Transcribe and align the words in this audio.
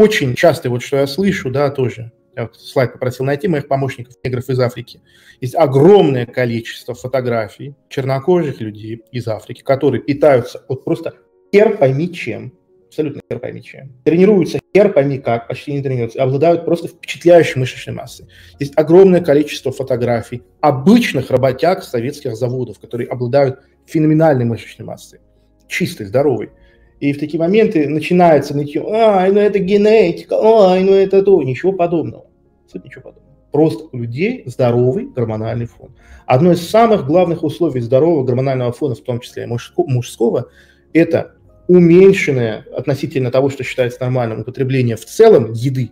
очень 0.00 0.34
часто 0.34 0.70
вот 0.70 0.82
что 0.82 0.96
я 0.96 1.06
слышу, 1.06 1.50
да, 1.50 1.70
тоже, 1.70 2.10
я 2.34 2.44
вот 2.44 2.56
слайд 2.56 2.94
попросил 2.94 3.26
найти 3.26 3.48
моих 3.48 3.68
помощников, 3.68 4.14
негров 4.24 4.48
из 4.48 4.58
Африки. 4.58 5.02
Есть 5.42 5.54
огромное 5.54 6.24
количество 6.24 6.94
фотографий 6.94 7.74
чернокожих 7.90 8.60
людей 8.62 9.02
из 9.12 9.28
Африки, 9.28 9.62
которые 9.62 10.02
питаются 10.02 10.64
вот 10.70 10.84
просто 10.84 11.16
хер 11.54 11.76
пойми 11.76 12.10
чем, 12.10 12.54
абсолютно 12.86 13.20
хер 13.30 13.40
пойми 13.40 13.62
чем. 13.62 13.92
Тренируются 14.04 14.60
хер 14.74 14.90
пойми 14.90 15.18
как, 15.18 15.48
почти 15.48 15.74
не 15.74 15.82
тренируются, 15.82 16.22
обладают 16.22 16.64
просто 16.64 16.88
впечатляющей 16.88 17.60
мышечной 17.60 17.94
массой. 17.94 18.26
Есть 18.58 18.72
огромное 18.78 19.20
количество 19.20 19.70
фотографий 19.70 20.42
обычных 20.62 21.30
работяг 21.30 21.84
советских 21.84 22.36
заводов, 22.36 22.80
которые 22.80 23.06
обладают 23.08 23.60
феноменальной 23.84 24.46
мышечной 24.46 24.86
массой, 24.86 25.20
чистой, 25.68 26.06
здоровой. 26.06 26.52
И 27.00 27.14
в 27.14 27.18
такие 27.18 27.40
моменты 27.40 27.88
начинается 27.88 28.54
нытье, 28.54 28.84
ай, 28.86 29.32
ну 29.32 29.40
это 29.40 29.58
генетика, 29.58 30.36
ай, 30.36 30.84
ну 30.84 30.92
это 30.92 31.22
то, 31.22 31.42
ничего 31.42 31.72
подобного. 31.72 32.26
Суть 32.70 32.84
ничего 32.84 33.04
подобного. 33.04 33.30
Просто 33.50 33.84
у 33.90 33.98
людей 33.98 34.42
здоровый 34.46 35.06
гормональный 35.06 35.66
фон. 35.66 35.96
Одно 36.26 36.52
из 36.52 36.68
самых 36.68 37.06
главных 37.06 37.42
условий 37.42 37.80
здорового 37.80 38.24
гормонального 38.24 38.70
фона, 38.70 38.94
в 38.94 39.00
том 39.00 39.18
числе 39.18 39.46
мужского, 39.46 40.50
это 40.92 41.32
уменьшенное 41.68 42.66
относительно 42.76 43.30
того, 43.30 43.48
что 43.48 43.64
считается 43.64 44.02
нормальным, 44.02 44.40
употребление 44.40 44.96
в 44.96 45.04
целом 45.04 45.52
еды, 45.52 45.90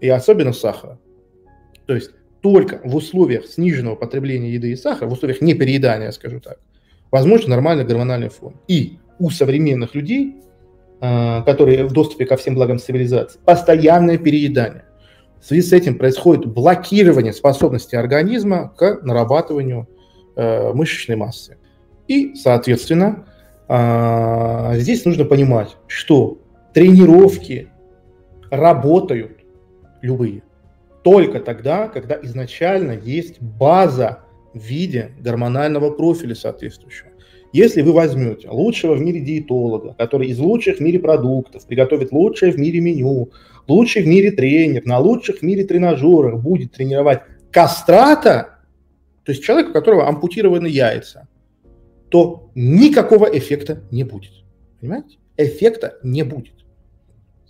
и 0.00 0.08
особенно 0.08 0.52
сахара. 0.52 0.98
То 1.86 1.94
есть 1.94 2.12
только 2.40 2.80
в 2.84 2.94
условиях 2.94 3.46
сниженного 3.46 3.96
потребления 3.96 4.52
еды 4.52 4.70
и 4.70 4.76
сахара, 4.76 5.08
в 5.08 5.12
условиях 5.12 5.40
непереедания, 5.40 6.12
скажу 6.12 6.38
так, 6.40 6.60
возможно 7.10 7.50
нормальный 7.50 7.84
гормональный 7.84 8.28
фон. 8.28 8.54
И 8.68 8.98
у 9.18 9.30
современных 9.30 9.94
людей, 9.94 10.36
а, 11.00 11.42
которые 11.42 11.84
в 11.84 11.92
доступе 11.92 12.26
ко 12.26 12.36
всем 12.36 12.54
благам 12.54 12.78
цивилизации, 12.78 13.38
постоянное 13.44 14.18
переедание. 14.18 14.84
В 15.40 15.46
связи 15.46 15.62
с 15.62 15.72
этим 15.72 15.98
происходит 15.98 16.46
блокирование 16.46 17.32
способности 17.32 17.94
организма 17.94 18.72
к 18.76 19.00
нарабатыванию 19.02 19.86
э, 20.34 20.72
мышечной 20.72 21.16
массы. 21.16 21.58
И, 22.08 22.34
соответственно, 22.34 23.26
а, 23.68 24.72
здесь 24.76 25.04
нужно 25.04 25.24
понимать, 25.24 25.76
что 25.86 26.38
тренировки 26.72 27.68
работают 28.50 29.38
любые 30.00 30.42
только 31.06 31.38
тогда, 31.38 31.86
когда 31.86 32.18
изначально 32.20 32.90
есть 32.90 33.40
база 33.40 34.24
в 34.52 34.58
виде 34.58 35.12
гормонального 35.20 35.92
профиля 35.92 36.34
соответствующего. 36.34 37.10
Если 37.56 37.80
вы 37.80 37.94
возьмете 37.94 38.50
лучшего 38.50 38.92
в 38.92 39.00
мире 39.00 39.20
диетолога, 39.20 39.94
который 39.94 40.28
из 40.28 40.38
лучших 40.38 40.76
в 40.76 40.80
мире 40.80 40.98
продуктов 40.98 41.66
приготовит 41.66 42.12
лучшее 42.12 42.52
в 42.52 42.58
мире 42.58 42.80
меню, 42.80 43.30
лучший 43.66 44.02
в 44.02 44.06
мире 44.06 44.30
тренер, 44.30 44.84
на 44.84 44.98
лучших 44.98 45.38
в 45.38 45.42
мире 45.42 45.64
тренажерах 45.64 46.38
будет 46.38 46.72
тренировать 46.72 47.22
кастрата, 47.50 48.58
то 49.24 49.32
есть 49.32 49.42
человека, 49.42 49.70
у 49.70 49.72
которого 49.72 50.06
ампутированы 50.06 50.66
яйца, 50.66 51.28
то 52.10 52.50
никакого 52.54 53.24
эффекта 53.24 53.80
не 53.90 54.04
будет. 54.04 54.32
Понимаете? 54.78 55.16
Эффекта 55.38 55.96
не 56.02 56.24
будет. 56.24 56.56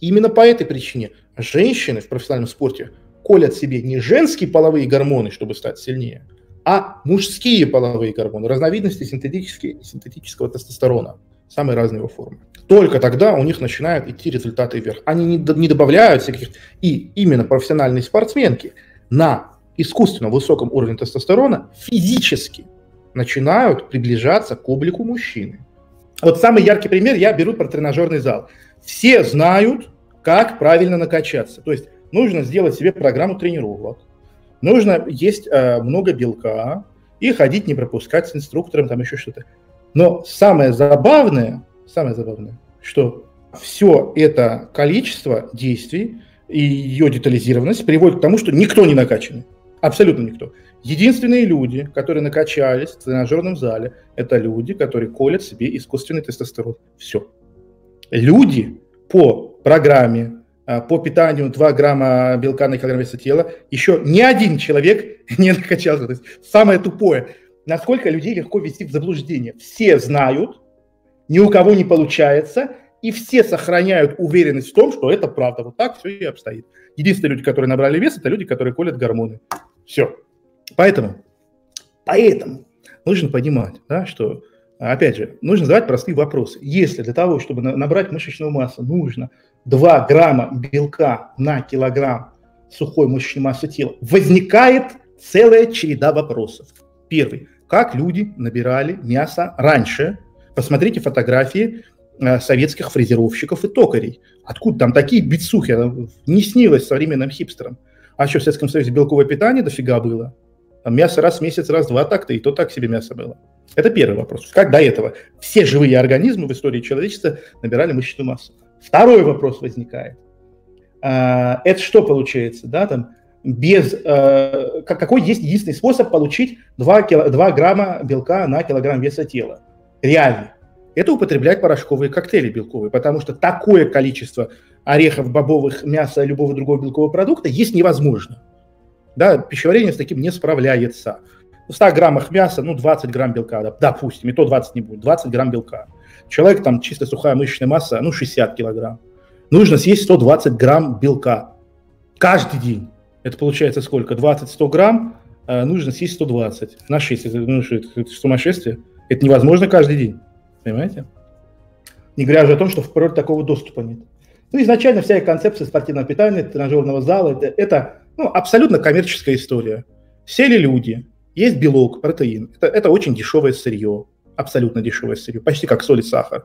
Именно 0.00 0.28
по 0.28 0.46
этой 0.46 0.68
причине 0.68 1.10
женщины 1.36 2.00
в 2.00 2.06
профессиональном 2.06 2.48
спорте 2.48 2.92
колят 3.24 3.54
себе 3.54 3.82
не 3.82 3.98
женские 3.98 4.50
половые 4.50 4.86
гормоны, 4.86 5.32
чтобы 5.32 5.56
стать 5.56 5.80
сильнее, 5.80 6.24
а 6.66 7.00
мужские 7.04 7.64
половые 7.64 8.12
гормоны, 8.12 8.48
разновидности 8.48 9.04
синтетического 9.04 10.50
тестостерона, 10.50 11.16
самые 11.48 11.76
разные 11.76 11.98
его 11.98 12.08
формы. 12.08 12.38
Только 12.66 12.98
тогда 12.98 13.34
у 13.34 13.44
них 13.44 13.60
начинают 13.60 14.08
идти 14.08 14.30
результаты 14.30 14.80
вверх. 14.80 14.98
Они 15.04 15.24
не, 15.24 15.54
не 15.54 15.68
добавляют 15.68 16.24
всяких... 16.24 16.48
И 16.82 17.12
именно 17.14 17.44
профессиональные 17.44 18.02
спортсменки 18.02 18.72
на 19.10 19.52
искусственно 19.76 20.28
высоком 20.28 20.72
уровне 20.72 20.96
тестостерона 20.96 21.70
физически 21.76 22.66
начинают 23.14 23.88
приближаться 23.88 24.56
к 24.56 24.68
облику 24.68 25.04
мужчины. 25.04 25.64
Вот 26.20 26.40
самый 26.40 26.64
яркий 26.64 26.88
пример 26.88 27.14
я 27.14 27.32
беру 27.32 27.52
про 27.52 27.68
тренажерный 27.68 28.18
зал. 28.18 28.48
Все 28.84 29.22
знают, 29.22 29.88
как 30.24 30.58
правильно 30.58 30.96
накачаться. 30.96 31.60
То 31.60 31.70
есть 31.70 31.84
нужно 32.10 32.42
сделать 32.42 32.74
себе 32.74 32.90
программу 32.90 33.38
тренировок, 33.38 33.98
Нужно 34.66 35.04
есть 35.06 35.46
э, 35.46 35.80
много 35.80 36.12
белка 36.12 36.86
и 37.20 37.32
ходить, 37.32 37.68
не 37.68 37.76
пропускать 37.76 38.26
с 38.26 38.34
инструктором, 38.34 38.88
там 38.88 38.98
еще 38.98 39.16
что-то. 39.16 39.44
Но 39.94 40.24
самое 40.24 40.72
забавное, 40.72 41.64
самое 41.86 42.16
забавное, 42.16 42.58
что 42.82 43.26
все 43.56 44.12
это 44.16 44.68
количество 44.74 45.48
действий 45.52 46.20
и 46.48 46.58
ее 46.58 47.08
детализированность 47.10 47.86
приводит 47.86 48.18
к 48.18 48.20
тому, 48.20 48.38
что 48.38 48.50
никто 48.50 48.84
не 48.84 48.94
накачан. 48.94 49.44
Абсолютно 49.82 50.22
никто. 50.22 50.52
Единственные 50.82 51.44
люди, 51.44 51.88
которые 51.94 52.24
накачались 52.24 52.90
в 52.90 53.04
тренажерном 53.04 53.54
зале, 53.56 53.94
это 54.16 54.36
люди, 54.36 54.74
которые 54.74 55.10
колят 55.10 55.44
себе 55.44 55.76
искусственный 55.76 56.22
тестостерон. 56.22 56.74
Все. 56.96 57.30
Люди 58.10 58.80
по 59.08 59.46
программе 59.62 60.42
по 60.88 60.98
питанию 60.98 61.48
2 61.48 61.72
грамма 61.72 62.36
белка 62.36 62.68
на 62.68 62.76
килограмм 62.76 63.00
веса 63.00 63.16
тела, 63.16 63.52
еще 63.70 64.00
ни 64.04 64.20
один 64.20 64.58
человек 64.58 65.20
не 65.38 65.52
накачался. 65.52 66.06
То 66.06 66.12
есть 66.12 66.24
самое 66.44 66.78
тупое, 66.78 67.28
насколько 67.66 68.10
людей 68.10 68.34
легко 68.34 68.58
ввести 68.58 68.84
в 68.84 68.90
заблуждение. 68.90 69.54
Все 69.58 69.98
знают, 69.98 70.60
ни 71.28 71.38
у 71.38 71.48
кого 71.48 71.74
не 71.74 71.84
получается, 71.84 72.70
и 73.02 73.10
все 73.10 73.44
сохраняют 73.44 74.14
уверенность 74.18 74.70
в 74.70 74.74
том, 74.74 74.92
что 74.92 75.10
это 75.10 75.28
правда. 75.28 75.64
Вот 75.64 75.76
так 75.76 75.98
все 75.98 76.08
и 76.08 76.24
обстоит. 76.24 76.66
Единственные 76.96 77.34
люди, 77.34 77.44
которые 77.44 77.68
набрали 77.68 77.98
вес, 77.98 78.16
это 78.18 78.28
люди, 78.28 78.44
которые 78.44 78.74
колят 78.74 78.96
гормоны. 78.96 79.40
Все. 79.86 80.16
Поэтому, 80.74 81.24
поэтому 82.04 82.66
нужно 83.04 83.28
понимать, 83.28 83.76
да, 83.88 84.06
что, 84.06 84.42
опять 84.78 85.16
же, 85.16 85.38
нужно 85.42 85.66
задавать 85.66 85.86
простые 85.86 86.14
вопросы. 86.14 86.58
Если 86.62 87.02
для 87.02 87.14
того, 87.14 87.38
чтобы 87.38 87.62
набрать 87.62 88.12
мышечную 88.12 88.50
массу, 88.50 88.82
нужно 88.82 89.30
2 89.64 90.06
грамма 90.06 90.50
белка 90.72 91.32
на 91.38 91.60
килограмм 91.60 92.32
сухой 92.70 93.08
мышечной 93.08 93.42
массы 93.42 93.68
тела, 93.68 93.94
возникает 94.00 94.92
целая 95.20 95.66
череда 95.66 96.12
вопросов. 96.12 96.68
Первый. 97.08 97.48
Как 97.68 97.94
люди 97.94 98.32
набирали 98.36 98.98
мясо 99.02 99.54
раньше? 99.58 100.18
Посмотрите 100.54 101.00
фотографии 101.00 101.84
э, 102.18 102.38
советских 102.40 102.92
фрезеровщиков 102.92 103.64
и 103.64 103.68
токарей. 103.68 104.20
Откуда 104.44 104.78
там 104.78 104.92
такие 104.92 105.22
бицухи? 105.22 105.76
Не 106.26 106.42
снилось 106.42 106.86
современным 106.86 107.30
хипстерам. 107.30 107.78
А 108.16 108.26
что, 108.26 108.38
в 108.38 108.42
Советском 108.42 108.68
Союзе 108.68 108.90
белковое 108.92 109.26
питание 109.26 109.62
дофига 109.62 110.00
было? 110.00 110.34
Там 110.86 110.94
мясо 110.94 111.20
раз 111.20 111.38
в 111.38 111.40
месяц, 111.40 111.68
раз 111.68 111.86
в 111.86 111.88
два 111.88 112.04
так-то, 112.04 112.32
и 112.32 112.38
то 112.38 112.52
так 112.52 112.70
себе 112.70 112.86
мясо 112.86 113.16
было. 113.16 113.36
Это 113.74 113.90
первый 113.90 114.16
вопрос. 114.16 114.52
Как 114.52 114.70
до 114.70 114.80
этого 114.80 115.14
все 115.40 115.66
живые 115.66 115.98
организмы 115.98 116.46
в 116.46 116.52
истории 116.52 116.80
человечества 116.80 117.40
набирали 117.60 117.90
мышечную 117.90 118.28
массу? 118.28 118.52
Второй 118.80 119.24
вопрос 119.24 119.60
возникает. 119.60 120.16
А, 121.02 121.60
это 121.64 121.82
что 121.82 122.04
получается, 122.04 122.68
да, 122.68 122.86
там, 122.86 123.16
без, 123.42 123.94
э, 123.94 124.82
какой 124.86 125.22
есть 125.22 125.42
единственный 125.42 125.74
способ 125.74 126.08
получить 126.08 126.58
2, 126.76 127.02
кило, 127.02 127.30
2 127.30 127.50
грамма 127.50 127.98
белка 128.04 128.46
на 128.46 128.62
килограмм 128.62 129.00
веса 129.00 129.24
тела? 129.24 129.62
Реальный. 130.02 130.50
Это 130.94 131.12
употреблять 131.12 131.60
порошковые 131.60 132.10
коктейли 132.10 132.48
белковые, 132.48 132.92
потому 132.92 133.20
что 133.20 133.34
такое 133.34 133.90
количество 133.90 134.50
орехов, 134.84 135.32
бобовых, 135.32 135.82
мяса, 135.82 136.22
любого 136.22 136.54
другого 136.54 136.80
белкового 136.80 137.10
продукта 137.10 137.48
есть 137.48 137.74
невозможно. 137.74 138.40
Да, 139.16 139.38
пищеварение 139.38 139.92
с 139.92 139.96
таким 139.96 140.20
не 140.20 140.30
справляется. 140.30 141.20
В 141.68 141.72
100 141.72 141.92
граммах 141.92 142.30
мяса, 142.30 142.62
ну, 142.62 142.74
20 142.74 143.10
грамм 143.10 143.32
белка, 143.32 143.74
допустим, 143.80 144.30
и 144.30 144.32
то 144.32 144.44
20 144.44 144.74
не 144.76 144.82
будет, 144.82 145.00
20 145.00 145.32
грамм 145.32 145.50
белка. 145.50 145.88
Человек 146.28 146.62
там 146.62 146.80
чисто 146.80 147.06
сухая 147.06 147.34
мышечная 147.34 147.66
масса, 147.66 148.00
ну 148.00 148.12
60 148.12 148.54
килограмм. 148.54 149.00
Нужно 149.50 149.76
съесть 149.78 150.04
120 150.04 150.52
грамм 150.54 151.00
белка 151.00 151.52
каждый 152.18 152.60
день. 152.60 152.90
Это 153.22 153.36
получается 153.38 153.80
сколько? 153.80 154.14
20-100 154.14 154.68
грамм, 154.68 155.16
э, 155.46 155.64
нужно 155.64 155.90
съесть 155.92 156.14
120 156.14 156.88
на 156.88 157.00
6. 157.00 157.26
Это, 157.26 157.38
ну, 157.38 157.62
что, 157.62 157.76
это, 157.76 157.88
это 157.96 158.10
сумасшествие. 158.10 158.78
Это 159.08 159.24
невозможно 159.24 159.66
каждый 159.66 159.96
день. 159.96 160.20
Понимаете? 160.62 161.04
Не 162.16 162.24
говоря 162.24 162.44
уже 162.44 162.54
о 162.54 162.56
том, 162.56 162.68
что 162.68 162.82
в 162.82 162.92
природе 162.92 163.14
такого 163.14 163.42
доступа 163.44 163.80
нет. 163.80 163.98
Ну, 164.52 164.62
изначально 164.62 165.02
вся 165.02 165.20
концепция 165.20 165.66
спортивного 165.66 166.06
питания, 166.06 166.42
тренажерного 166.42 167.02
зала, 167.02 167.32
это, 167.32 167.46
это 167.46 168.02
ну, 168.16 168.28
абсолютно 168.28 168.78
коммерческая 168.78 169.34
история. 169.34 169.84
Сели 170.24 170.56
люди, 170.56 171.06
есть 171.34 171.56
белок, 171.56 172.00
протеин. 172.00 172.52
Это, 172.56 172.66
это 172.66 172.90
очень 172.90 173.14
дешевое 173.14 173.52
сырье 173.52 174.06
абсолютно 174.36 174.82
дешевое 174.82 175.16
сырье, 175.16 175.40
почти 175.40 175.66
как 175.66 175.82
соль 175.82 176.00
и 176.00 176.02
сахар. 176.02 176.44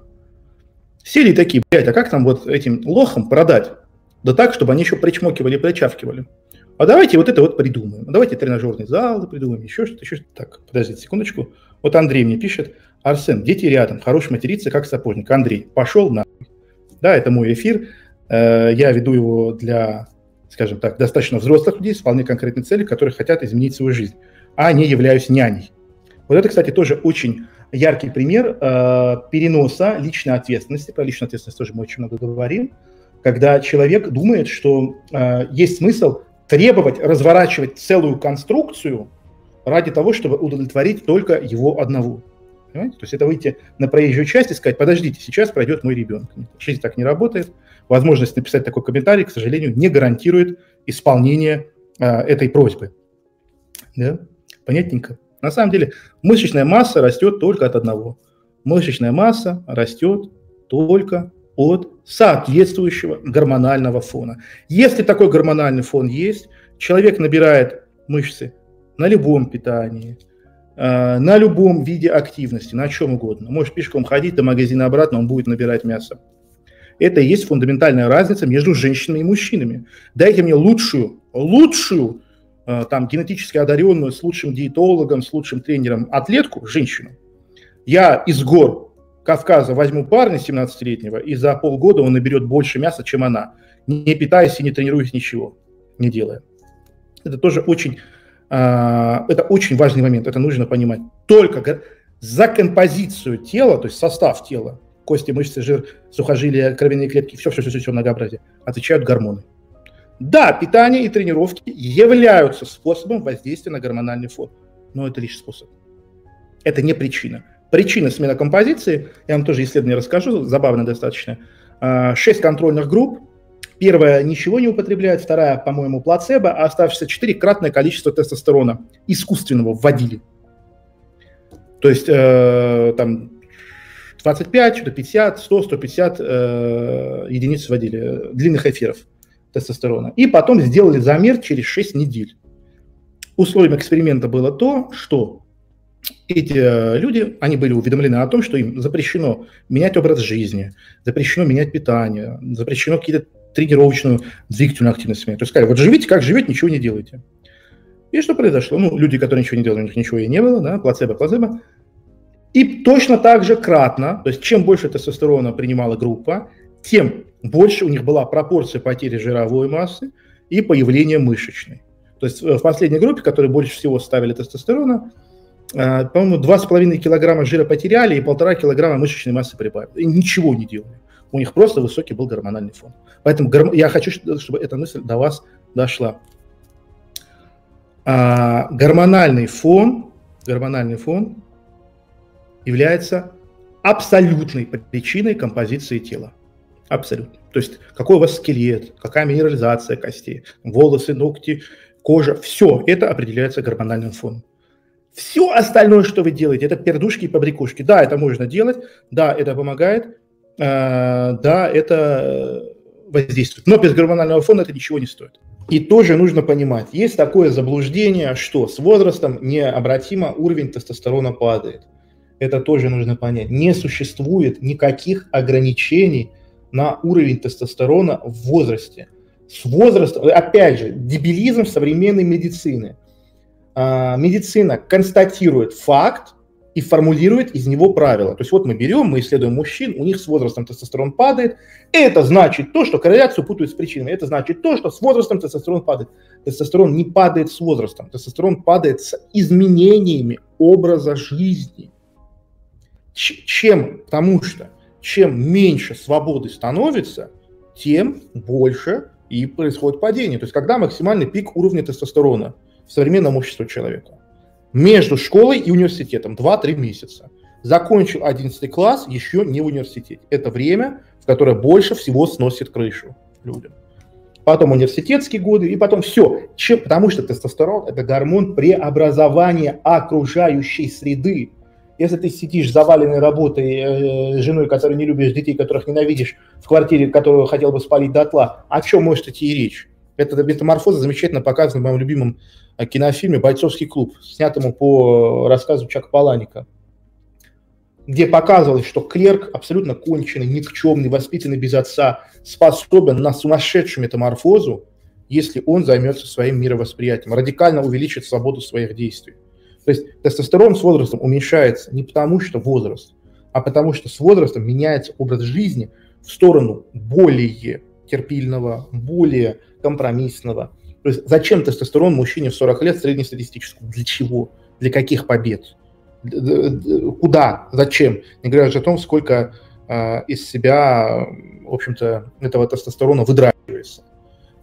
Сели 1.03 1.33
такие, 1.33 1.63
блядь, 1.69 1.87
а 1.87 1.93
как 1.93 2.09
там 2.09 2.23
вот 2.23 2.47
этим 2.47 2.81
лохам 2.85 3.29
продать? 3.29 3.71
Да 4.23 4.33
так, 4.33 4.53
чтобы 4.53 4.73
они 4.73 4.83
еще 4.83 4.95
причмокивали, 4.95 5.57
причавкивали. 5.57 6.25
А 6.77 6.85
давайте 6.85 7.17
вот 7.17 7.27
это 7.27 7.41
вот 7.41 7.57
придумаем. 7.57 8.05
Давайте 8.05 8.35
тренажерный 8.35 8.87
зал 8.87 9.27
придумаем, 9.27 9.63
еще 9.63 9.85
что-то, 9.85 10.03
еще 10.03 10.17
что-то. 10.17 10.29
Так, 10.35 10.61
подождите 10.65 11.01
секундочку. 11.01 11.53
Вот 11.81 11.95
Андрей 11.95 12.23
мне 12.23 12.37
пишет, 12.37 12.75
Арсен, 13.03 13.43
дети 13.43 13.65
рядом, 13.65 13.99
хорош 13.99 14.29
материться, 14.29 14.71
как 14.71 14.85
сапожник. 14.85 15.29
Андрей, 15.29 15.67
пошел 15.73 16.09
на. 16.11 16.23
Да, 17.01 17.15
это 17.15 17.31
мой 17.31 17.53
эфир. 17.53 17.89
Э, 18.29 18.71
я 18.73 18.91
веду 18.91 19.13
его 19.13 19.53
для, 19.53 20.07
скажем 20.51 20.79
так, 20.79 20.97
достаточно 20.97 21.39
взрослых 21.39 21.77
людей 21.77 21.95
с 21.95 21.99
вполне 21.99 22.23
конкретной 22.23 22.63
целью, 22.63 22.87
которые 22.87 23.15
хотят 23.15 23.41
изменить 23.41 23.75
свою 23.75 23.93
жизнь, 23.93 24.15
а 24.55 24.71
не 24.73 24.85
являюсь 24.85 25.29
няней. 25.29 25.71
Вот 26.27 26.35
это, 26.35 26.49
кстати, 26.49 26.71
тоже 26.71 26.95
очень 26.95 27.47
яркий 27.71 28.09
пример 28.09 28.57
э, 28.59 29.15
переноса 29.31 29.97
личной 29.97 30.35
ответственности. 30.35 30.91
Про 30.91 31.03
личную 31.03 31.27
ответственность 31.27 31.57
тоже 31.57 31.71
мы 31.73 31.83
очень 31.83 32.03
много 32.03 32.17
говорим. 32.17 32.73
Когда 33.23 33.59
человек 33.59 34.09
думает, 34.09 34.47
что 34.47 34.95
э, 35.11 35.47
есть 35.51 35.77
смысл 35.77 36.21
требовать 36.47 36.99
разворачивать 36.99 37.79
целую 37.79 38.19
конструкцию 38.19 39.09
ради 39.63 39.91
того, 39.91 40.11
чтобы 40.11 40.37
удовлетворить 40.37 41.05
только 41.05 41.39
его 41.39 41.79
одного. 41.79 42.21
Понимаете? 42.71 42.97
То 42.97 43.03
есть 43.03 43.13
это 43.13 43.25
выйти 43.25 43.57
на 43.77 43.87
проезжую 43.87 44.25
часть 44.25 44.51
и 44.51 44.53
сказать, 44.53 44.77
подождите, 44.77 45.21
сейчас 45.21 45.51
пройдет 45.51 45.83
мой 45.83 45.95
ребенок. 45.95 46.29
Жизнь 46.59 46.81
так 46.81 46.97
не 46.97 47.03
работает. 47.03 47.53
Возможность 47.89 48.35
написать 48.35 48.63
такой 48.65 48.83
комментарий, 48.83 49.23
к 49.23 49.31
сожалению, 49.31 49.77
не 49.77 49.89
гарантирует 49.89 50.59
исполнение 50.85 51.67
э, 51.99 52.05
этой 52.05 52.49
просьбы. 52.49 52.93
Да? 53.95 54.19
Понятненько? 54.65 55.17
На 55.41 55.51
самом 55.51 55.71
деле 55.71 55.91
мышечная 56.21 56.65
масса 56.65 57.01
растет 57.01 57.39
только 57.39 57.65
от 57.65 57.75
одного. 57.75 58.19
Мышечная 58.63 59.11
масса 59.11 59.63
растет 59.67 60.31
только 60.67 61.31
от 61.55 61.99
соответствующего 62.05 63.19
гормонального 63.23 64.01
фона. 64.01 64.41
Если 64.69 65.03
такой 65.03 65.29
гормональный 65.29 65.83
фон 65.83 66.07
есть, 66.07 66.47
человек 66.77 67.19
набирает 67.19 67.83
мышцы 68.07 68.53
на 68.97 69.07
любом 69.07 69.49
питании, 69.49 70.17
э, 70.75 71.17
на 71.19 71.37
любом 71.37 71.83
виде 71.83 72.09
активности, 72.09 72.75
на 72.75 72.87
чем 72.87 73.13
угодно. 73.13 73.49
Может 73.51 73.73
пешком 73.73 74.03
ходить 74.03 74.35
до 74.35 74.43
магазина 74.43 74.85
обратно, 74.85 75.19
он 75.19 75.27
будет 75.27 75.47
набирать 75.47 75.83
мясо. 75.83 76.19
Это 77.01 77.19
и 77.21 77.25
есть 77.25 77.47
фундаментальная 77.47 78.07
разница 78.07 78.47
между 78.47 78.73
женщинами 78.73 79.19
и 79.19 79.23
мужчинами. 79.23 79.85
Дайте 80.15 80.43
мне 80.43 80.53
лучшую, 80.53 81.21
лучшую 81.33 82.21
Э, 82.71 82.85
там 82.89 83.07
генетически 83.07 83.57
одаренную, 83.57 84.11
с 84.11 84.21
лучшим 84.23 84.53
диетологом, 84.53 85.21
с 85.21 85.33
лучшим 85.33 85.61
тренером 85.61 86.07
атлетку, 86.11 86.65
женщину, 86.67 87.11
я 87.85 88.15
из 88.15 88.43
гор 88.43 88.93
Кавказа 89.23 89.73
возьму 89.73 90.05
парня 90.05 90.37
17-летнего, 90.37 91.17
и 91.17 91.35
за 91.35 91.55
полгода 91.55 92.01
он 92.01 92.13
наберет 92.13 92.45
больше 92.45 92.79
мяса, 92.79 93.03
чем 93.03 93.23
она, 93.23 93.55
не 93.87 94.15
питаясь 94.15 94.59
и 94.59 94.63
не 94.63 94.71
тренируясь 94.71 95.13
ничего, 95.13 95.57
не 95.97 96.09
делая. 96.09 96.43
Это 97.23 97.37
тоже 97.37 97.61
очень, 97.61 97.99
а, 98.49 99.25
это 99.27 99.43
очень 99.43 99.75
важный 99.75 100.01
момент, 100.01 100.27
это 100.27 100.39
нужно 100.39 100.65
понимать. 100.65 101.01
Только 101.27 101.81
за 102.19 102.47
композицию 102.47 103.39
тела, 103.39 103.79
то 103.79 103.87
есть 103.87 103.97
состав 103.97 104.47
тела, 104.47 104.79
кости, 105.05 105.31
мышцы, 105.31 105.61
жир, 105.61 105.85
сухожилия, 106.11 106.75
кровяные 106.75 107.09
клетки, 107.09 107.35
все-все-все 107.35 107.91
многообразие, 107.91 108.41
отвечают 108.65 109.03
гормоны. 109.03 109.43
Да, 110.19 110.53
питание 110.53 111.03
и 111.03 111.09
тренировки 111.09 111.63
являются 111.65 112.65
способом 112.65 113.23
воздействия 113.23 113.71
на 113.71 113.79
гормональный 113.79 114.27
фон, 114.27 114.51
но 114.93 115.07
это 115.07 115.19
лишь 115.19 115.37
способ. 115.37 115.69
Это 116.63 116.81
не 116.81 116.93
причина. 116.93 117.43
Причина 117.71 118.11
смена 118.11 118.35
композиции, 118.35 119.09
я 119.27 119.35
вам 119.35 119.45
тоже 119.45 119.63
исследование 119.63 119.97
расскажу, 119.97 120.43
забавно 120.43 120.85
достаточно. 120.85 121.39
А, 121.79 122.15
шесть 122.15 122.41
контрольных 122.41 122.87
групп. 122.87 123.19
Первая 123.79 124.21
ничего 124.21 124.59
не 124.59 124.67
употребляет, 124.67 125.21
вторая, 125.21 125.57
по-моему, 125.57 126.01
плацебо, 126.01 126.51
а 126.51 126.65
оставшееся 126.65 127.07
четырехкратное 127.07 127.71
количество 127.71 128.11
тестостерона 128.11 128.85
искусственного 129.07 129.73
вводили. 129.73 130.21
То 131.79 131.89
есть 131.89 132.05
э, 132.07 132.93
там 132.95 133.40
25, 134.23 134.75
что-то 134.75 134.91
50, 134.91 135.39
100, 135.39 135.63
150 135.63 136.17
э, 136.19 137.27
единиц 137.29 137.69
вводили, 137.69 138.33
длинных 138.33 138.65
эфиров 138.65 138.97
тестостерона. 139.53 140.13
И 140.15 140.27
потом 140.27 140.61
сделали 140.61 140.99
замер 140.99 141.39
через 141.39 141.65
6 141.65 141.95
недель. 141.95 142.35
Условием 143.35 143.75
эксперимента 143.75 144.27
было 144.27 144.51
то, 144.51 144.91
что 144.93 145.43
эти 146.27 146.53
э, 146.55 146.97
люди, 146.97 147.37
они 147.41 147.57
были 147.57 147.73
уведомлены 147.73 148.15
о 148.17 148.27
том, 148.27 148.41
что 148.41 148.57
им 148.57 148.81
запрещено 148.81 149.45
менять 149.69 149.97
образ 149.97 150.19
жизни, 150.19 150.73
запрещено 151.05 151.45
менять 151.45 151.71
питание, 151.71 152.39
запрещено 152.53 152.97
какие-то 152.97 153.25
тренировочную 153.53 154.21
двигательную 154.49 154.93
активность 154.93 155.27
менять. 155.27 155.39
То 155.39 155.43
есть 155.43 155.51
сказали, 155.51 155.69
вот 155.69 155.77
живите 155.77 156.07
как 156.07 156.21
живете, 156.21 156.47
ничего 156.49 156.69
не 156.69 156.79
делайте. 156.79 157.21
И 158.11 158.21
что 158.21 158.35
произошло? 158.35 158.77
Ну, 158.77 158.97
люди, 158.97 159.17
которые 159.17 159.43
ничего 159.43 159.57
не 159.57 159.63
делали, 159.63 159.81
у 159.81 159.85
них 159.85 159.95
ничего 159.95 160.19
и 160.19 160.27
не 160.27 160.41
было, 160.41 160.61
да, 160.61 160.77
плацебо, 160.79 161.13
плацебо. 161.13 161.61
И 162.53 162.83
точно 162.83 163.17
так 163.17 163.43
же 163.43 163.55
кратно, 163.55 164.21
то 164.23 164.29
есть 164.29 164.41
чем 164.41 164.63
больше 164.63 164.89
тестостерона 164.89 165.53
принимала 165.53 165.95
группа, 165.95 166.49
тем 166.83 167.25
больше 167.43 167.85
у 167.85 167.89
них 167.89 168.03
была 168.03 168.25
пропорция 168.25 168.81
потери 168.81 169.17
жировой 169.17 169.69
массы 169.69 170.11
и 170.49 170.61
появления 170.61 171.17
мышечной. 171.17 171.81
То 172.19 172.25
есть 172.25 172.43
э, 172.43 172.57
в 172.57 172.61
последней 172.61 172.99
группе, 172.99 173.21
которые 173.21 173.51
больше 173.51 173.73
всего 173.73 173.99
ставили 173.99 174.33
тестостерона, 174.33 175.11
э, 175.73 176.05
по-моему, 176.05 176.43
2,5 176.43 176.97
килограмма 176.97 177.45
жира 177.45 177.63
потеряли 177.63 178.15
и 178.15 178.21
полтора 178.21 178.55
килограмма 178.55 178.97
мышечной 178.97 179.33
массы 179.33 179.55
прибавили. 179.55 180.01
И 180.01 180.05
ничего 180.05 180.53
не 180.53 180.65
делали. 180.65 180.99
У 181.31 181.39
них 181.39 181.53
просто 181.53 181.79
высокий 181.79 182.13
был 182.13 182.27
гормональный 182.27 182.73
фон. 182.73 182.93
Поэтому 183.23 183.73
я 183.73 183.87
хочу, 183.87 184.11
чтобы 184.11 184.59
эта 184.59 184.75
мысль 184.75 185.01
до 185.01 185.17
вас 185.17 185.41
дошла. 185.73 186.17
А, 188.03 188.67
гормональный 188.71 189.45
фон, 189.45 190.11
гормональный 190.45 190.97
фон 190.97 191.43
является 192.65 193.31
абсолютной 193.83 194.65
причиной 194.65 195.35
композиции 195.35 195.99
тела. 195.99 196.33
Абсолютно. 196.87 197.39
То 197.53 197.59
есть 197.59 197.79
какой 197.95 198.17
у 198.17 198.19
вас 198.19 198.35
скелет, 198.35 198.93
какая 198.99 199.25
минерализация 199.25 199.95
костей, 199.95 200.43
волосы, 200.63 201.13
ногти, 201.13 201.63
кожа, 202.01 202.35
все 202.35 202.83
это 202.87 203.09
определяется 203.09 203.61
гормональным 203.61 204.11
фоном. 204.11 204.43
Все 205.13 205.51
остальное, 205.51 206.03
что 206.03 206.23
вы 206.23 206.31
делаете, 206.31 206.65
это 206.65 206.77
пердушки 206.77 207.25
и 207.25 207.27
побрякушки. 207.27 207.81
Да, 207.81 208.01
это 208.01 208.17
можно 208.17 208.45
делать, 208.45 208.77
да, 209.09 209.33
это 209.33 209.55
помогает, 209.55 210.17
э, 210.57 211.37
да, 211.41 211.69
это 211.69 212.63
воздействует. 213.07 213.67
Но 213.67 213.77
без 213.77 213.93
гормонального 213.93 214.41
фона 214.41 214.61
это 214.61 214.71
ничего 214.71 214.99
не 214.99 215.05
стоит. 215.05 215.39
И 215.69 215.79
тоже 215.79 216.17
нужно 216.17 216.41
понимать, 216.41 216.87
есть 216.91 217.17
такое 217.17 217.49
заблуждение, 217.49 218.35
что 218.35 218.67
с 218.67 218.79
возрастом 218.79 219.39
необратимо 219.41 220.33
уровень 220.33 220.69
тестостерона 220.69 221.31
падает. 221.31 221.83
Это 222.41 222.59
тоже 222.59 222.89
нужно 222.89 223.15
понять. 223.15 223.51
Не 223.51 223.71
существует 223.75 224.63
никаких 224.63 225.27
ограничений 225.31 226.31
на 226.71 226.99
уровень 227.03 227.37
тестостерона 227.37 228.19
в 228.25 228.47
возрасте. 228.47 229.09
С 229.47 229.63
возраста, 229.63 230.21
опять 230.35 230.79
же, 230.79 230.89
дебилизм 230.89 231.67
современной 231.67 232.23
медицины. 232.23 232.97
А, 233.75 234.15
медицина 234.17 234.79
констатирует 234.79 235.73
факт 235.73 236.33
и 236.73 236.81
формулирует 236.81 237.51
из 237.51 237.67
него 237.67 237.93
правила. 237.93 238.31
То 238.31 238.41
есть 238.41 238.51
вот 238.51 238.65
мы 238.65 238.73
берем, 238.73 239.05
мы 239.05 239.19
исследуем 239.19 239.53
мужчин, 239.53 239.93
у 239.99 240.03
них 240.03 240.17
с 240.17 240.25
возрастом 240.25 240.65
тестостерон 240.65 241.11
падает. 241.11 241.57
Это 241.91 242.23
значит 242.23 242.73
то, 242.73 242.85
что 242.85 242.97
корреляцию 242.97 243.45
путают 243.45 243.69
с 243.69 243.75
причинами. 243.75 244.13
Это 244.13 244.25
значит 244.25 244.63
то, 244.63 244.77
что 244.77 244.89
с 244.89 244.99
возрастом 244.99 245.39
тестостерон 245.39 245.83
падает. 245.83 246.09
Тестостерон 246.43 246.95
не 246.95 247.03
падает 247.03 247.51
с 247.51 247.59
возрастом. 247.59 248.09
Тестостерон 248.09 248.63
падает 248.63 248.99
с 248.99 249.15
изменениями 249.31 250.39
образа 250.57 251.15
жизни. 251.15 251.90
Чем? 253.13 254.01
Потому 254.05 254.41
что 254.41 254.69
чем 255.01 255.41
меньше 255.51 255.95
свободы 255.95 256.49
становится, 256.49 257.31
тем 257.75 258.21
больше 258.33 259.09
и 259.29 259.45
происходит 259.45 259.99
падение. 259.99 260.37
То 260.37 260.43
есть 260.43 260.53
когда 260.53 260.77
максимальный 260.77 261.25
пик 261.25 261.55
уровня 261.55 261.83
тестостерона 261.83 262.53
в 262.87 262.91
современном 262.91 263.37
обществе 263.37 263.67
человека? 263.67 264.19
Между 264.73 265.17
школой 265.17 265.59
и 265.59 265.71
университетом 265.71 266.35
2-3 266.35 266.75
месяца. 266.75 267.29
Закончил 267.63 268.25
11 268.25 268.71
класс, 268.71 269.05
еще 269.07 269.45
не 269.45 269.61
в 269.61 269.65
университете. 269.65 270.21
Это 270.29 270.49
время, 270.49 271.01
в 271.19 271.25
которое 271.25 271.55
больше 271.55 271.93
всего 271.95 272.25
сносит 272.25 272.69
крышу 272.69 273.15
людям. 273.43 273.73
Потом 274.43 274.71
университетские 274.71 275.41
годы, 275.41 275.71
и 275.71 275.75
потом 275.75 276.01
все. 276.01 276.49
Чем? 276.55 276.79
Потому 276.79 277.09
что 277.09 277.21
тестостерон– 277.21 277.87
это 277.87 278.03
гормон 278.03 278.55
преобразования 278.55 279.79
окружающей 279.83 280.89
среды. 280.89 281.51
Если 282.01 282.17
ты 282.17 282.31
сидишь 282.31 282.71
заваленной 282.71 283.19
работой, 283.19 283.75
э, 283.75 284.41
женой, 284.41 284.67
которой 284.67 284.95
не 284.95 285.05
любишь, 285.05 285.33
детей, 285.33 285.53
которых 285.53 285.85
ненавидишь, 285.85 286.35
в 286.59 286.67
квартире, 286.67 287.09
которую 287.09 287.45
хотел 287.45 287.71
бы 287.71 287.79
спалить 287.79 288.11
дотла, 288.11 288.65
о 288.69 288.81
чем 288.81 289.03
может 289.03 289.27
идти 289.27 289.51
и 289.51 289.53
речь? 289.53 289.87
Эта 290.17 290.41
метаморфоза 290.41 290.97
замечательно 290.97 291.41
показана 291.41 291.79
в 291.79 291.83
моем 291.83 291.99
любимом 291.99 292.39
э, 292.77 292.87
кинофильме 292.87 293.37
«Бойцовский 293.37 293.85
клуб», 293.85 294.15
снятому 294.19 294.73
по 294.73 295.47
рассказу 295.47 295.85
Чака 295.85 296.07
Паланика, 296.07 296.65
где 298.07 298.25
показывалось, 298.25 298.87
что 298.87 299.01
клерк 299.01 299.51
абсолютно 299.53 299.93
конченый, 299.93 300.47
никчемный, 300.47 301.09
воспитанный 301.09 301.57
без 301.57 301.75
отца, 301.75 302.21
способен 302.43 303.17
на 303.17 303.31
сумасшедшую 303.31 304.05
метаморфозу, 304.05 304.85
если 305.29 305.61
он 305.67 305.85
займется 305.85 306.25
своим 306.25 306.59
мировосприятием, 306.59 307.35
радикально 307.35 307.83
увеличит 307.83 308.25
свободу 308.25 308.59
своих 308.59 308.95
действий. 308.95 309.35
То 309.85 309.91
есть 309.91 310.21
тестостерон 310.21 310.75
с 310.75 310.83
возрастом 310.83 311.21
уменьшается 311.21 311.93
не 311.93 312.03
потому, 312.03 312.39
что 312.39 312.59
возраст, 312.59 313.13
а 313.51 313.61
потому 313.61 313.93
что 313.93 314.09
с 314.09 314.19
возрастом 314.19 314.65
меняется 314.65 315.13
образ 315.17 315.41
жизни 315.41 315.89
в 316.21 316.31
сторону 316.31 316.85
более 316.93 317.83
терпильного, 318.07 318.87
более 318.91 319.59
компромиссного. 319.81 320.71
То 321.03 321.09
есть 321.09 321.27
зачем 321.27 321.63
тестостерон 321.63 322.13
мужчине 322.13 322.49
в 322.49 322.55
40 322.55 322.83
лет 322.83 322.99
среднестатистическому? 322.99 323.89
Для 323.89 324.03
чего? 324.03 324.51
Для 324.79 324.91
каких 324.91 325.25
побед? 325.25 325.75
Куда? 327.21 327.67
Зачем? 327.71 328.21
Не 328.43 328.51
говоря 328.51 328.69
же 328.69 328.79
о 328.79 328.81
том, 328.81 328.99
сколько 328.99 329.55
э, 329.87 330.23
из 330.27 330.47
себя, 330.47 331.27
в 331.63 331.73
общем-то, 331.73 332.31
этого 332.39 332.67
тестостерона 332.67 333.23
выдрачивается. 333.23 334.03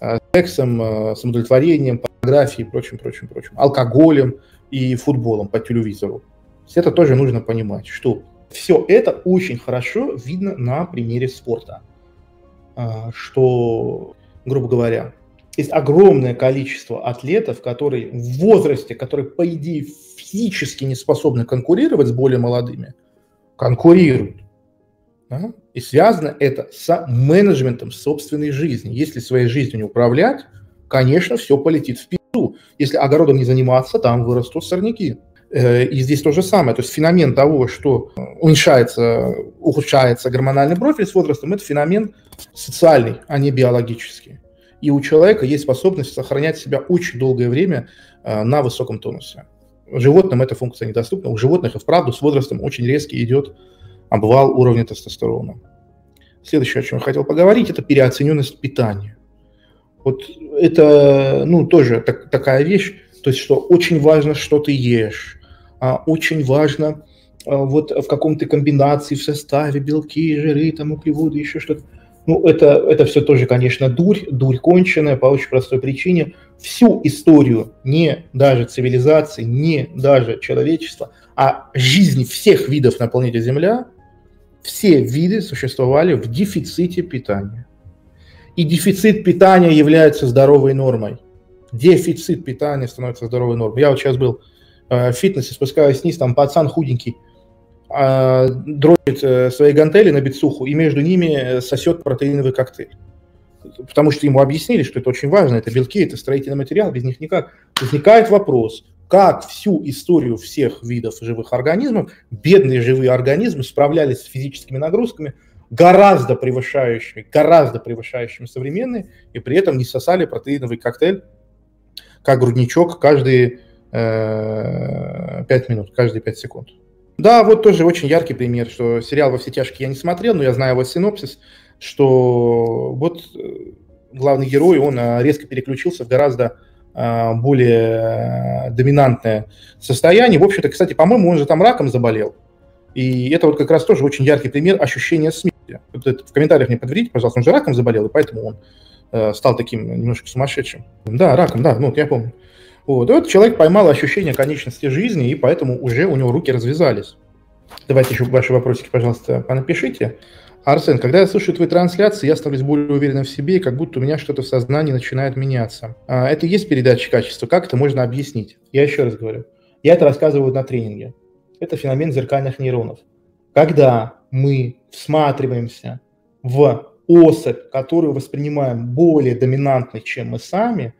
Э, 0.00 0.18
сексом, 0.32 0.80
э, 0.80 1.16
самодовлетворением, 1.16 1.98
порнографией 1.98 2.68
и 2.68 2.70
прочим, 2.70 2.98
прочим, 2.98 3.26
прочим. 3.26 3.52
Алкоголем 3.56 4.36
и 4.70 4.94
футболом 4.94 5.48
по 5.48 5.58
телевизору. 5.58 6.22
Это 6.74 6.90
тоже 6.90 7.14
нужно 7.14 7.40
понимать, 7.40 7.86
что 7.86 8.22
все 8.50 8.84
это 8.88 9.10
очень 9.10 9.58
хорошо 9.58 10.14
видно 10.14 10.56
на 10.56 10.84
примере 10.84 11.28
спорта. 11.28 11.82
Что, 13.12 14.14
грубо 14.44 14.68
говоря, 14.68 15.12
есть 15.56 15.72
огромное 15.72 16.34
количество 16.34 17.04
атлетов, 17.08 17.62
которые 17.62 18.10
в 18.10 18.38
возрасте, 18.38 18.94
которые, 18.94 19.28
по 19.28 19.46
идее, 19.48 19.86
физически 20.16 20.84
не 20.84 20.94
способны 20.94 21.44
конкурировать 21.44 22.06
с 22.06 22.12
более 22.12 22.38
молодыми, 22.38 22.94
конкурируют. 23.56 24.36
Да? 25.28 25.52
И 25.74 25.80
связано 25.80 26.36
это 26.38 26.68
с 26.72 27.06
менеджментом 27.08 27.90
собственной 27.90 28.50
жизни. 28.50 28.94
Если 28.94 29.18
своей 29.20 29.48
жизнью 29.48 29.78
не 29.78 29.82
управлять, 29.82 30.44
конечно, 30.86 31.36
все 31.36 31.58
полетит 31.58 31.98
в 31.98 32.08
пизду. 32.38 32.56
Если 32.78 32.96
огородом 32.96 33.36
не 33.36 33.44
заниматься, 33.44 33.98
там 33.98 34.24
вырастут 34.24 34.64
сорняки. 34.64 35.16
Э, 35.50 35.84
и 35.84 36.00
здесь 36.00 36.22
то 36.22 36.32
же 36.32 36.42
самое. 36.42 36.74
То 36.74 36.82
есть 36.82 36.92
феномен 36.92 37.34
того, 37.34 37.68
что 37.68 38.12
уменьшается, 38.40 39.34
ухудшается 39.60 40.30
гормональный 40.30 40.76
профиль 40.76 41.06
с 41.06 41.14
возрастом, 41.14 41.52
это 41.52 41.64
феномен 41.64 42.14
социальный, 42.54 43.16
а 43.26 43.38
не 43.38 43.50
биологический 43.50 44.40
и 44.80 44.90
у 44.90 45.00
человека 45.00 45.44
есть 45.44 45.64
способность 45.64 46.14
сохранять 46.14 46.58
себя 46.58 46.78
очень 46.78 47.18
долгое 47.18 47.48
время 47.48 47.88
э, 48.22 48.42
на 48.44 48.62
высоком 48.62 49.00
тонусе. 49.00 49.46
Животным 49.90 50.42
эта 50.42 50.54
функция 50.54 50.86
недоступна. 50.86 51.30
У 51.30 51.36
животных 51.36 51.74
и 51.74 51.78
вправду 51.78 52.12
с 52.12 52.20
возрастом 52.20 52.62
очень 52.62 52.86
резкий 52.86 53.22
идет 53.24 53.56
обвал 54.08 54.50
уровня 54.58 54.84
тестостерона. 54.84 55.58
Следующее, 56.44 56.80
о 56.80 56.84
чем 56.84 56.98
я 56.98 57.04
хотел 57.04 57.24
поговорить, 57.24 57.70
это 57.70 57.82
переоцененность 57.82 58.60
питания. 58.60 59.17
Вот 60.08 60.22
это, 60.58 61.44
ну, 61.44 61.66
тоже 61.66 62.00
так, 62.00 62.30
такая 62.30 62.62
вещь, 62.62 62.94
то 63.22 63.28
есть, 63.28 63.38
что 63.38 63.56
очень 63.56 64.00
важно, 64.00 64.34
что 64.34 64.58
ты 64.58 64.72
ешь, 64.72 65.38
а 65.80 66.02
очень 66.06 66.42
важно 66.42 67.04
а, 67.44 67.56
вот 67.56 67.90
в 67.90 68.06
каком-то 68.06 68.46
комбинации, 68.46 69.16
в 69.16 69.22
составе 69.22 69.80
белки, 69.80 70.40
жиры, 70.40 70.72
там, 70.72 70.92
углеводы, 70.92 71.38
еще 71.38 71.60
что-то. 71.60 71.82
Ну, 72.26 72.46
это, 72.46 72.66
это 72.88 73.04
все 73.04 73.20
тоже, 73.20 73.44
конечно, 73.44 73.90
дурь, 73.90 74.20
дурь 74.30 74.56
конченая 74.56 75.18
по 75.18 75.26
очень 75.26 75.50
простой 75.50 75.78
причине. 75.78 76.34
Всю 76.58 77.02
историю 77.04 77.74
не 77.84 78.24
даже 78.32 78.64
цивилизации, 78.64 79.42
не 79.42 79.90
даже 79.94 80.40
человечества, 80.40 81.12
а 81.36 81.68
жизни 81.74 82.24
всех 82.24 82.70
видов 82.70 82.98
на 82.98 83.08
планете 83.08 83.40
Земля, 83.40 83.88
все 84.62 85.02
виды 85.02 85.42
существовали 85.42 86.14
в 86.14 86.30
дефиците 86.30 87.02
питания. 87.02 87.67
И 88.58 88.64
дефицит 88.64 89.22
питания 89.22 89.70
является 89.70 90.26
здоровой 90.26 90.74
нормой. 90.74 91.18
Дефицит 91.70 92.44
питания 92.44 92.88
становится 92.88 93.26
здоровой 93.26 93.56
нормой. 93.56 93.82
Я 93.82 93.90
вот 93.90 94.00
сейчас 94.00 94.16
был 94.16 94.40
э, 94.88 95.12
в 95.12 95.14
фитнесе, 95.14 95.54
спускаюсь 95.54 96.02
вниз, 96.02 96.18
там 96.18 96.34
пацан 96.34 96.68
худенький, 96.68 97.16
а, 97.88 98.48
дрочит 98.48 99.22
э, 99.22 99.52
свои 99.52 99.70
гантели 99.70 100.10
на 100.10 100.20
бицуху 100.20 100.66
и 100.66 100.74
между 100.74 101.00
ними 101.02 101.36
э, 101.36 101.60
сосет 101.60 102.02
протеиновый 102.02 102.50
коктейль. 102.50 102.96
Потому 103.86 104.10
что 104.10 104.26
ему 104.26 104.40
объяснили, 104.40 104.82
что 104.82 104.98
это 104.98 105.08
очень 105.10 105.28
важно, 105.28 105.54
это 105.54 105.70
белки, 105.70 106.00
это 106.00 106.16
строительный 106.16 106.56
материал, 106.56 106.90
без 106.90 107.04
них 107.04 107.20
никак. 107.20 107.52
Возникает 107.80 108.28
вопрос, 108.28 108.84
как 109.06 109.46
всю 109.46 109.80
историю 109.84 110.36
всех 110.36 110.82
видов 110.82 111.14
живых 111.22 111.52
организмов, 111.52 112.10
бедные 112.32 112.82
живые 112.82 113.12
организмы 113.12 113.62
справлялись 113.62 114.22
с 114.22 114.26
физическими 114.26 114.78
нагрузками, 114.78 115.34
гораздо 115.70 116.34
превышающими, 116.34 117.26
гораздо 117.30 117.78
превышающими 117.78 118.46
современные, 118.46 119.08
и 119.32 119.38
при 119.38 119.56
этом 119.56 119.76
не 119.76 119.84
сосали 119.84 120.24
протеиновый 120.24 120.78
коктейль, 120.78 121.24
как 122.22 122.40
грудничок, 122.40 123.00
каждые 123.00 123.60
э, 123.92 125.44
5 125.46 125.68
минут, 125.68 125.94
каждые 125.94 126.22
5 126.22 126.38
секунд. 126.38 126.68
Да, 127.18 127.42
вот 127.42 127.62
тоже 127.62 127.84
очень 127.84 128.08
яркий 128.08 128.34
пример, 128.34 128.68
что 128.68 129.00
сериал 129.00 129.30
«Во 129.30 129.38
все 129.38 129.50
тяжкие» 129.50 129.86
я 129.86 129.88
не 129.88 129.96
смотрел, 129.96 130.34
но 130.34 130.42
я 130.44 130.52
знаю 130.52 130.72
его 130.72 130.84
синопсис, 130.84 131.40
что 131.80 132.92
вот 132.94 133.22
э, 133.36 133.72
главный 134.12 134.46
герой, 134.46 134.78
он 134.78 134.98
э, 134.98 135.22
резко 135.22 135.46
переключился 135.46 136.04
в 136.04 136.08
гораздо 136.08 136.58
э, 136.94 137.34
более 137.34 138.70
доминантное 138.70 139.46
состояние. 139.80 140.38
В 140.38 140.44
общем-то, 140.44 140.68
кстати, 140.68 140.94
по-моему, 140.94 141.30
он 141.30 141.38
же 141.38 141.46
там 141.46 141.62
раком 141.62 141.88
заболел. 141.88 142.36
И 142.94 143.30
это 143.30 143.46
вот 143.46 143.58
как 143.58 143.70
раз 143.70 143.84
тоже 143.84 144.04
очень 144.04 144.24
яркий 144.24 144.48
пример 144.48 144.80
ощущения 144.80 145.30
смерти. 145.68 145.82
Вот 145.92 146.06
это 146.06 146.26
в 146.26 146.32
комментариях 146.32 146.68
мне 146.68 146.78
подтвердите, 146.78 147.10
пожалуйста, 147.10 147.40
он 147.40 147.44
же 147.44 147.52
раком 147.52 147.74
заболел, 147.74 148.06
и 148.06 148.10
поэтому 148.10 148.44
он 148.46 148.56
э, 149.12 149.32
стал 149.34 149.56
таким 149.56 149.86
немножко 149.86 150.28
сумасшедшим. 150.28 150.84
Да, 151.04 151.36
раком, 151.36 151.62
да, 151.62 151.78
ну 151.78 151.92
я 151.94 152.06
помню. 152.06 152.32
Вот. 152.86 153.10
И 153.10 153.12
вот 153.12 153.28
человек 153.28 153.56
поймал 153.56 153.88
ощущение 153.88 154.34
конечности 154.34 154.86
жизни, 154.86 155.28
и 155.30 155.34
поэтому 155.34 155.78
уже 155.82 156.06
у 156.06 156.16
него 156.16 156.32
руки 156.32 156.50
развязались. 156.50 157.16
Давайте 157.86 158.14
еще 158.14 158.24
ваши 158.24 158.52
вопросики, 158.52 158.88
пожалуйста, 158.90 159.44
напишите. 159.48 160.16
Арсен, 160.64 160.98
когда 160.98 161.20
я 161.20 161.26
слушаю 161.26 161.54
твои 161.54 161.68
трансляции, 161.68 162.26
я 162.26 162.36
становлюсь 162.36 162.62
более 162.62 162.90
уверенным 162.90 163.24
в 163.24 163.28
себе, 163.28 163.60
как 163.60 163.76
будто 163.76 163.98
у 163.98 164.02
меня 164.02 164.18
что-то 164.18 164.42
в 164.42 164.46
сознании 164.46 164.92
начинает 164.92 165.36
меняться. 165.36 165.96
А, 166.06 166.28
это 166.28 166.46
и 166.46 166.48
есть 166.48 166.68
передача 166.68 167.10
качества. 167.10 167.46
Как 167.46 167.66
это 167.66 167.76
можно 167.76 168.02
объяснить? 168.02 168.58
Я 168.72 168.82
еще 168.82 169.04
раз 169.04 169.16
говорю. 169.16 169.44
Я 169.82 169.94
это 169.94 170.04
рассказываю 170.04 170.52
на 170.52 170.64
тренинге. 170.64 171.14
Это 171.60 171.76
феномен 171.76 172.12
зеркальных 172.12 172.58
нейронов. 172.58 172.98
Когда 173.54 174.17
мы 174.30 174.76
всматриваемся 174.90 176.00
в 176.42 176.92
особь, 177.06 177.70
которую 177.70 178.12
воспринимаем 178.12 178.94
более 178.94 179.34
доминантной, 179.34 180.02
чем 180.02 180.30
мы 180.30 180.38
сами, 180.38 180.94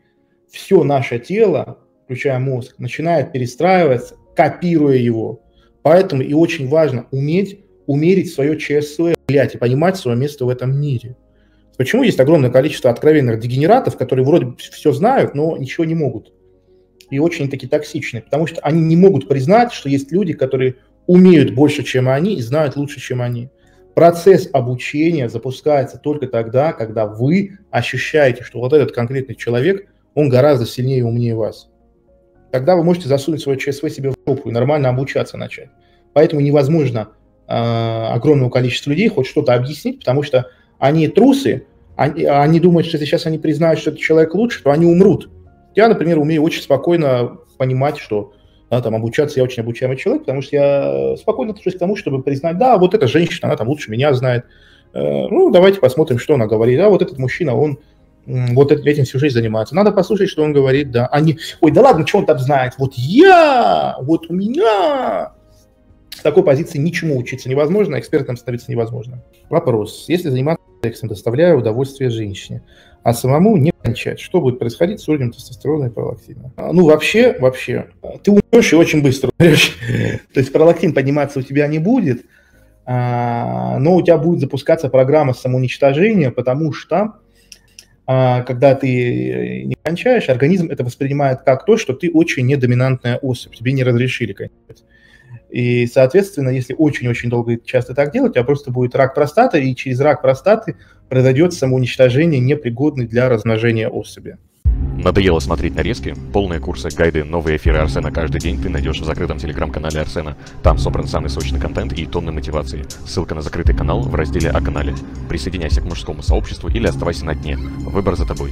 все 0.49 0.83
наше 0.83 1.19
тело, 1.19 1.79
включая 2.05 2.39
мозг, 2.39 2.75
начинает 2.79 3.31
перестраиваться, 3.31 4.15
копируя 4.35 4.97
его. 4.97 5.41
Поэтому 5.83 6.21
и 6.21 6.33
очень 6.33 6.67
важно 6.67 7.05
уметь 7.11 7.59
умерить 7.89 8.31
свое 8.31 8.55
ЧСВ, 8.55 9.15
блядь, 9.27 9.55
и 9.55 9.57
понимать 9.57 9.97
свое 9.97 10.15
место 10.15 10.45
в 10.45 10.49
этом 10.49 10.79
мире. 10.79 11.15
Почему 11.75 12.03
есть 12.03 12.19
огромное 12.19 12.51
количество 12.51 12.91
откровенных 12.91 13.39
дегенератов, 13.39 13.97
которые 13.97 14.23
вроде 14.23 14.53
все 14.59 14.91
знают, 14.91 15.33
но 15.33 15.57
ничего 15.57 15.85
не 15.85 15.95
могут? 15.95 16.31
И 17.09 17.17
очень 17.17 17.49
таки 17.49 17.65
токсичны, 17.65 18.21
потому 18.21 18.45
что 18.45 18.61
они 18.61 18.81
не 18.81 18.95
могут 18.95 19.27
признать, 19.27 19.71
что 19.71 19.89
есть 19.89 20.11
люди, 20.11 20.33
которые 20.33 20.75
умеют 21.07 21.53
больше, 21.53 21.83
чем 21.83 22.09
они, 22.09 22.35
и 22.35 22.41
знают 22.41 22.75
лучше, 22.75 22.99
чем 22.99 23.21
они. 23.21 23.49
Процесс 23.95 24.49
обучения 24.53 25.29
запускается 25.29 25.97
только 25.97 26.27
тогда, 26.27 26.73
когда 26.73 27.05
вы 27.05 27.57
ощущаете, 27.71 28.43
что 28.43 28.59
вот 28.59 28.73
этот 28.73 28.91
конкретный 28.91 29.35
человек– 29.35 29.87
он 30.15 30.29
гораздо 30.29 30.65
сильнее 30.65 30.99
и 30.99 31.03
умнее 31.03 31.35
вас. 31.35 31.69
Тогда 32.51 32.75
вы 32.75 32.83
можете 32.83 33.07
засунуть 33.07 33.41
свое 33.41 33.57
ЧСВ 33.57 33.89
себе 33.89 34.11
в 34.11 34.15
жопу 34.27 34.49
и 34.49 34.51
нормально 34.51 34.89
обучаться 34.89 35.37
начать. 35.37 35.69
Поэтому 36.13 36.41
невозможно 36.41 37.09
э, 37.47 37.53
огромному 37.53 38.49
количеству 38.49 38.89
людей 38.89 39.07
хоть 39.07 39.27
что-то 39.27 39.53
объяснить, 39.53 39.99
потому 39.99 40.23
что 40.23 40.47
они 40.79 41.07
трусы, 41.07 41.67
они, 41.95 42.25
они 42.25 42.59
думают, 42.59 42.87
что 42.87 42.97
если 42.97 43.05
сейчас 43.05 43.27
они 43.27 43.37
признают, 43.37 43.79
что 43.79 43.91
этот 43.91 44.01
человек 44.01 44.33
лучше, 44.33 44.63
то 44.63 44.71
они 44.71 44.85
умрут. 44.85 45.29
Я, 45.75 45.87
например, 45.87 46.17
умею 46.17 46.41
очень 46.41 46.63
спокойно 46.63 47.37
понимать, 47.57 47.97
что 47.97 48.33
да, 48.69 48.81
там, 48.81 48.95
обучаться 48.95 49.39
я 49.39 49.43
очень 49.43 49.63
обучаемый 49.63 49.97
человек, 49.97 50.23
потому 50.23 50.41
что 50.41 50.55
я 50.55 51.17
спокойно 51.17 51.51
отношусь 51.51 51.75
к 51.75 51.79
тому, 51.79 51.95
чтобы 51.95 52.21
признать, 52.21 52.57
да, 52.57 52.77
вот 52.77 52.93
эта 52.93 53.07
женщина, 53.07 53.47
она 53.47 53.57
там 53.57 53.67
лучше 53.67 53.91
меня 53.91 54.13
знает, 54.13 54.45
э, 54.93 54.99
ну, 54.99 55.49
давайте 55.51 55.79
посмотрим, 55.79 56.19
что 56.19 56.35
она 56.35 56.45
говорит, 56.47 56.79
а 56.79 56.89
вот 56.89 57.01
этот 57.01 57.17
мужчина, 57.17 57.55
он 57.55 57.79
вот 58.25 58.71
этим 58.71 59.05
всю 59.05 59.17
жизнь 59.17 59.33
занимается. 59.33 59.75
Надо 59.75 59.91
послушать, 59.91 60.29
что 60.29 60.43
он 60.43 60.53
говорит, 60.53 60.91
да. 60.91 61.07
Они, 61.07 61.39
ой, 61.61 61.71
да 61.71 61.81
ладно, 61.81 62.05
что 62.05 62.19
он 62.19 62.25
там 62.25 62.37
знает? 62.37 62.73
Вот 62.77 62.93
я, 62.95 63.95
вот 64.01 64.29
у 64.29 64.33
меня. 64.33 65.33
С 66.15 66.21
такой 66.21 66.43
позиции 66.43 66.77
ничему 66.77 67.17
учиться 67.17 67.49
невозможно, 67.49 67.97
экспертом 67.97 68.35
становиться 68.35 68.69
невозможно. 68.69 69.23
Вопрос. 69.49 70.05
Если 70.09 70.29
заниматься 70.29 70.58
сексом, 70.81 71.09
доставляя 71.09 71.55
удовольствие 71.55 72.09
женщине, 72.09 72.63
а 73.03 73.13
самому 73.13 73.57
не 73.57 73.71
кончать, 73.81 74.19
что 74.19 74.41
будет 74.41 74.59
происходить 74.59 74.99
с 74.99 75.07
уровнем 75.07 75.31
тестостерона 75.31 75.85
и 75.85 75.89
пролактина? 75.89 76.51
А, 76.57 76.73
ну, 76.73 76.85
вообще, 76.85 77.37
вообще, 77.39 77.87
ты 78.23 78.31
умрешь 78.31 78.73
и 78.73 78.75
очень 78.75 79.01
быстро 79.01 79.31
умрешь. 79.37 79.77
То 80.33 80.39
есть 80.39 80.51
пролактин 80.51 80.93
подниматься 80.93 81.39
у 81.39 81.41
тебя 81.41 81.67
не 81.67 81.79
будет, 81.79 82.25
а, 82.85 83.77
но 83.79 83.95
у 83.95 84.01
тебя 84.01 84.17
будет 84.17 84.41
запускаться 84.41 84.89
программа 84.89 85.33
самоуничтожения, 85.33 86.31
потому 86.31 86.73
что 86.73 87.15
а 88.11 88.41
когда 88.41 88.73
ты 88.73 89.65
не 89.65 89.77
кончаешь, 89.83 90.29
организм 90.29 90.71
это 90.71 90.83
воспринимает 90.83 91.41
как 91.43 91.63
то, 91.63 91.77
что 91.77 91.93
ты 91.93 92.09
очень 92.09 92.47
недоминантная 92.47 93.17
особь, 93.17 93.55
тебе 93.55 93.71
не 93.71 93.83
разрешили 93.83 94.33
кончать. 94.33 94.83
И, 95.49 95.87
соответственно, 95.87 96.49
если 96.49 96.75
очень-очень 96.77 97.29
долго 97.29 97.53
и 97.53 97.59
часто 97.63 97.93
так 97.93 98.11
делать, 98.11 98.31
у 98.31 98.33
тебя 98.33 98.43
просто 98.43 98.71
будет 98.71 98.95
рак 98.95 99.15
простаты, 99.15 99.63
и 99.63 99.75
через 99.75 99.99
рак 99.99 100.21
простаты 100.21 100.75
произойдет 101.09 101.53
самоуничтожение 101.53 102.39
непригодной 102.39 103.07
для 103.07 103.29
размножения 103.29 103.87
особи. 103.87 104.37
Надоело 105.03 105.39
смотреть 105.39 105.75
нарезки? 105.75 106.13
Полные 106.33 106.59
курсы, 106.59 106.89
гайды, 106.89 107.23
новые 107.23 107.55
эфиры 107.55 107.77
Арсена 107.77 108.11
каждый 108.11 108.41
день 108.41 108.61
ты 108.61 108.69
найдешь 108.69 108.99
в 108.99 109.05
закрытом 109.05 109.37
телеграм-канале 109.37 110.01
Арсена. 110.01 110.35
Там 110.61 110.77
собран 110.77 111.07
самый 111.07 111.29
сочный 111.29 111.59
контент 111.59 111.93
и 111.93 112.05
тонны 112.05 112.33
мотивации. 112.33 112.85
Ссылка 113.05 113.33
на 113.33 113.41
закрытый 113.41 113.75
канал 113.75 114.01
в 114.01 114.13
разделе 114.13 114.49
о 114.49 114.61
канале. 114.61 114.93
Присоединяйся 115.29 115.79
к 115.81 115.85
мужскому 115.85 116.21
сообществу 116.21 116.69
или 116.69 116.85
оставайся 116.85 117.25
на 117.25 117.33
дне. 117.33 117.57
Выбор 117.57 118.17
за 118.17 118.25
тобой. 118.25 118.51